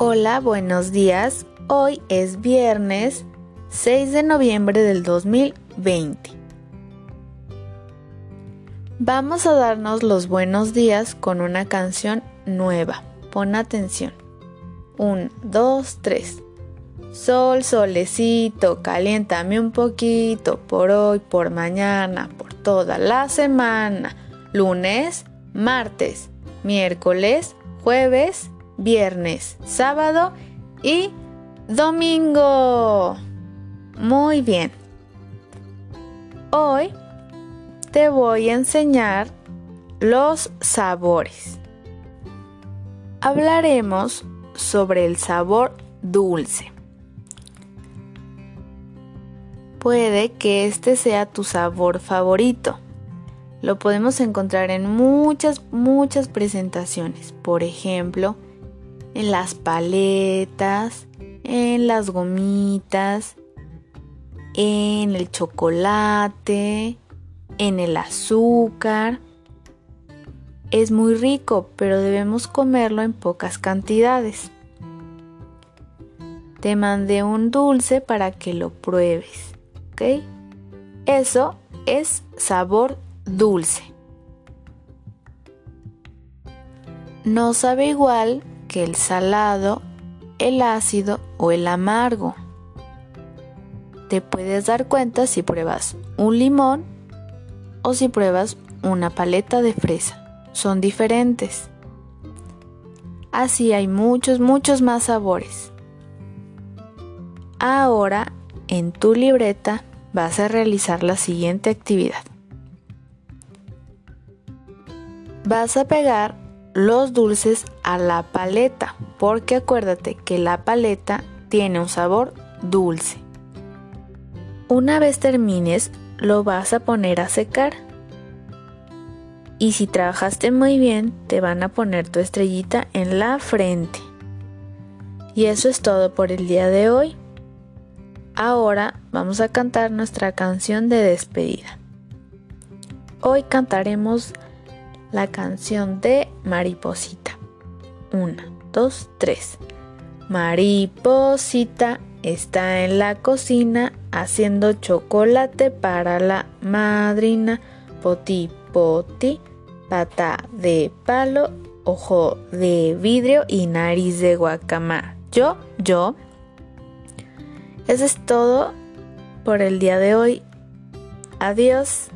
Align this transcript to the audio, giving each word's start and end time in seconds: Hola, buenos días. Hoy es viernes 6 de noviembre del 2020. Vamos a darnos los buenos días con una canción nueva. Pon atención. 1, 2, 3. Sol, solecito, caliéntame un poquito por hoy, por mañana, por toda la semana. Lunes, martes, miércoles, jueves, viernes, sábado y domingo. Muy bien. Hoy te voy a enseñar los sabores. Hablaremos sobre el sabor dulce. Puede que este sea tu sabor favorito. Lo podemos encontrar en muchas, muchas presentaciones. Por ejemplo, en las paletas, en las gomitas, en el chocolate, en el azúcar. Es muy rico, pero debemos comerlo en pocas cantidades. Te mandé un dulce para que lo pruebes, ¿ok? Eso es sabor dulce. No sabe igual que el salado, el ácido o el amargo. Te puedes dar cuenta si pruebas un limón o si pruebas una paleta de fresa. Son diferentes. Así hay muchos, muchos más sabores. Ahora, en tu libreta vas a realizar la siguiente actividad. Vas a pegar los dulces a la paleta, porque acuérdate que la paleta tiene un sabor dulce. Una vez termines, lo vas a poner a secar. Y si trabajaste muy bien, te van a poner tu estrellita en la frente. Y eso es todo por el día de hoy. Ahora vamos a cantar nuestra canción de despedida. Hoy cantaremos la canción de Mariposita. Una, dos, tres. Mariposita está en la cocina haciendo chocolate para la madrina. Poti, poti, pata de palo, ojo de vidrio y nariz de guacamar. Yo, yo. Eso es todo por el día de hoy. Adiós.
Hola, 0.00 0.38
buenos 0.38 0.92
días. 0.92 1.44
Hoy 1.66 2.00
es 2.08 2.40
viernes 2.40 3.24
6 3.70 4.12
de 4.12 4.22
noviembre 4.22 4.80
del 4.80 5.02
2020. 5.02 6.30
Vamos 9.00 9.44
a 9.44 9.54
darnos 9.54 10.04
los 10.04 10.28
buenos 10.28 10.72
días 10.72 11.16
con 11.16 11.40
una 11.40 11.64
canción 11.64 12.22
nueva. 12.46 13.02
Pon 13.32 13.56
atención. 13.56 14.12
1, 14.98 15.30
2, 15.42 15.98
3. 16.00 16.42
Sol, 17.10 17.64
solecito, 17.64 18.82
caliéntame 18.82 19.58
un 19.58 19.72
poquito 19.72 20.60
por 20.60 20.92
hoy, 20.92 21.18
por 21.18 21.50
mañana, 21.50 22.28
por 22.38 22.54
toda 22.54 22.98
la 22.98 23.28
semana. 23.28 24.14
Lunes, 24.52 25.24
martes, 25.54 26.30
miércoles, 26.62 27.56
jueves, 27.82 28.48
viernes, 28.78 29.58
sábado 29.64 30.32
y 30.82 31.10
domingo. 31.68 33.16
Muy 33.98 34.40
bien. 34.40 34.72
Hoy 36.50 36.94
te 37.90 38.08
voy 38.08 38.48
a 38.48 38.54
enseñar 38.54 39.28
los 40.00 40.50
sabores. 40.60 41.58
Hablaremos 43.20 44.24
sobre 44.54 45.04
el 45.04 45.16
sabor 45.16 45.76
dulce. 46.00 46.72
Puede 49.80 50.32
que 50.32 50.66
este 50.66 50.96
sea 50.96 51.26
tu 51.26 51.44
sabor 51.44 51.98
favorito. 51.98 52.78
Lo 53.60 53.78
podemos 53.78 54.20
encontrar 54.20 54.70
en 54.70 54.88
muchas, 54.88 55.62
muchas 55.72 56.28
presentaciones. 56.28 57.32
Por 57.42 57.62
ejemplo, 57.62 58.36
en 59.18 59.32
las 59.32 59.56
paletas, 59.56 61.08
en 61.42 61.88
las 61.88 62.10
gomitas, 62.10 63.34
en 64.54 65.16
el 65.16 65.28
chocolate, 65.28 66.98
en 67.58 67.80
el 67.80 67.96
azúcar. 67.96 69.18
Es 70.70 70.92
muy 70.92 71.14
rico, 71.16 71.68
pero 71.74 72.00
debemos 72.00 72.46
comerlo 72.46 73.02
en 73.02 73.12
pocas 73.12 73.58
cantidades. 73.58 74.52
Te 76.60 76.76
mandé 76.76 77.24
un 77.24 77.50
dulce 77.50 78.00
para 78.00 78.30
que 78.30 78.54
lo 78.54 78.70
pruebes, 78.70 79.52
¿ok? 79.94 80.22
Eso 81.06 81.56
es 81.86 82.22
sabor 82.36 82.98
dulce. 83.24 83.82
No 87.24 87.52
sabe 87.52 87.86
igual 87.86 88.44
que 88.68 88.84
el 88.84 88.94
salado, 88.94 89.82
el 90.38 90.62
ácido 90.62 91.18
o 91.38 91.50
el 91.50 91.66
amargo. 91.66 92.34
Te 94.08 94.20
puedes 94.20 94.66
dar 94.66 94.86
cuenta 94.86 95.26
si 95.26 95.42
pruebas 95.42 95.96
un 96.16 96.38
limón 96.38 96.84
o 97.82 97.94
si 97.94 98.08
pruebas 98.08 98.56
una 98.82 99.10
paleta 99.10 99.62
de 99.62 99.72
fresa. 99.72 100.44
Son 100.52 100.80
diferentes. 100.80 101.68
Así 103.32 103.72
hay 103.72 103.88
muchos, 103.88 104.40
muchos 104.40 104.82
más 104.82 105.04
sabores. 105.04 105.72
Ahora, 107.58 108.32
en 108.68 108.92
tu 108.92 109.14
libreta 109.14 109.84
vas 110.12 110.38
a 110.40 110.48
realizar 110.48 111.02
la 111.02 111.16
siguiente 111.16 111.70
actividad. 111.70 112.22
Vas 115.44 115.76
a 115.76 115.86
pegar 115.86 116.47
los 116.78 117.12
dulces 117.12 117.64
a 117.82 117.98
la 117.98 118.22
paleta, 118.22 118.94
porque 119.18 119.56
acuérdate 119.56 120.14
que 120.14 120.38
la 120.38 120.64
paleta 120.64 121.24
tiene 121.48 121.80
un 121.80 121.88
sabor 121.88 122.34
dulce. 122.62 123.18
Una 124.68 125.00
vez 125.00 125.18
termines, 125.18 125.90
lo 126.18 126.44
vas 126.44 126.72
a 126.72 126.78
poner 126.78 127.20
a 127.20 127.28
secar. 127.28 127.72
Y 129.58 129.72
si 129.72 129.88
trabajaste 129.88 130.52
muy 130.52 130.78
bien, 130.78 131.12
te 131.26 131.40
van 131.40 131.64
a 131.64 131.68
poner 131.68 132.08
tu 132.08 132.20
estrellita 132.20 132.86
en 132.92 133.18
la 133.18 133.40
frente. 133.40 133.98
Y 135.34 135.46
eso 135.46 135.68
es 135.68 135.80
todo 135.80 136.14
por 136.14 136.30
el 136.30 136.46
día 136.46 136.68
de 136.68 136.90
hoy. 136.90 137.16
Ahora 138.36 139.00
vamos 139.10 139.40
a 139.40 139.48
cantar 139.48 139.90
nuestra 139.90 140.30
canción 140.30 140.88
de 140.88 141.02
despedida. 141.02 141.76
Hoy 143.20 143.42
cantaremos 143.42 144.32
la 145.12 145.26
canción 145.28 146.00
de 146.00 146.28
Mariposita. 146.44 147.38
Una, 148.12 148.50
dos, 148.72 149.10
tres. 149.18 149.58
Mariposita 150.28 152.00
está 152.22 152.84
en 152.84 152.98
la 152.98 153.16
cocina 153.16 153.92
haciendo 154.12 154.74
chocolate 154.74 155.70
para 155.70 156.20
la 156.20 156.46
madrina. 156.60 157.60
Poti, 158.02 158.50
poti, 158.72 159.40
pata 159.88 160.38
de 160.52 160.92
palo, 161.04 161.50
ojo 161.84 162.36
de 162.52 162.96
vidrio 163.00 163.44
y 163.48 163.66
nariz 163.66 164.20
de 164.20 164.36
guacamar. 164.36 165.16
Yo, 165.32 165.56
yo. 165.78 166.14
Eso 167.86 168.04
es 168.04 168.16
todo 168.26 168.72
por 169.44 169.62
el 169.62 169.78
día 169.78 169.98
de 169.98 170.14
hoy. 170.14 170.42
Adiós. 171.38 172.10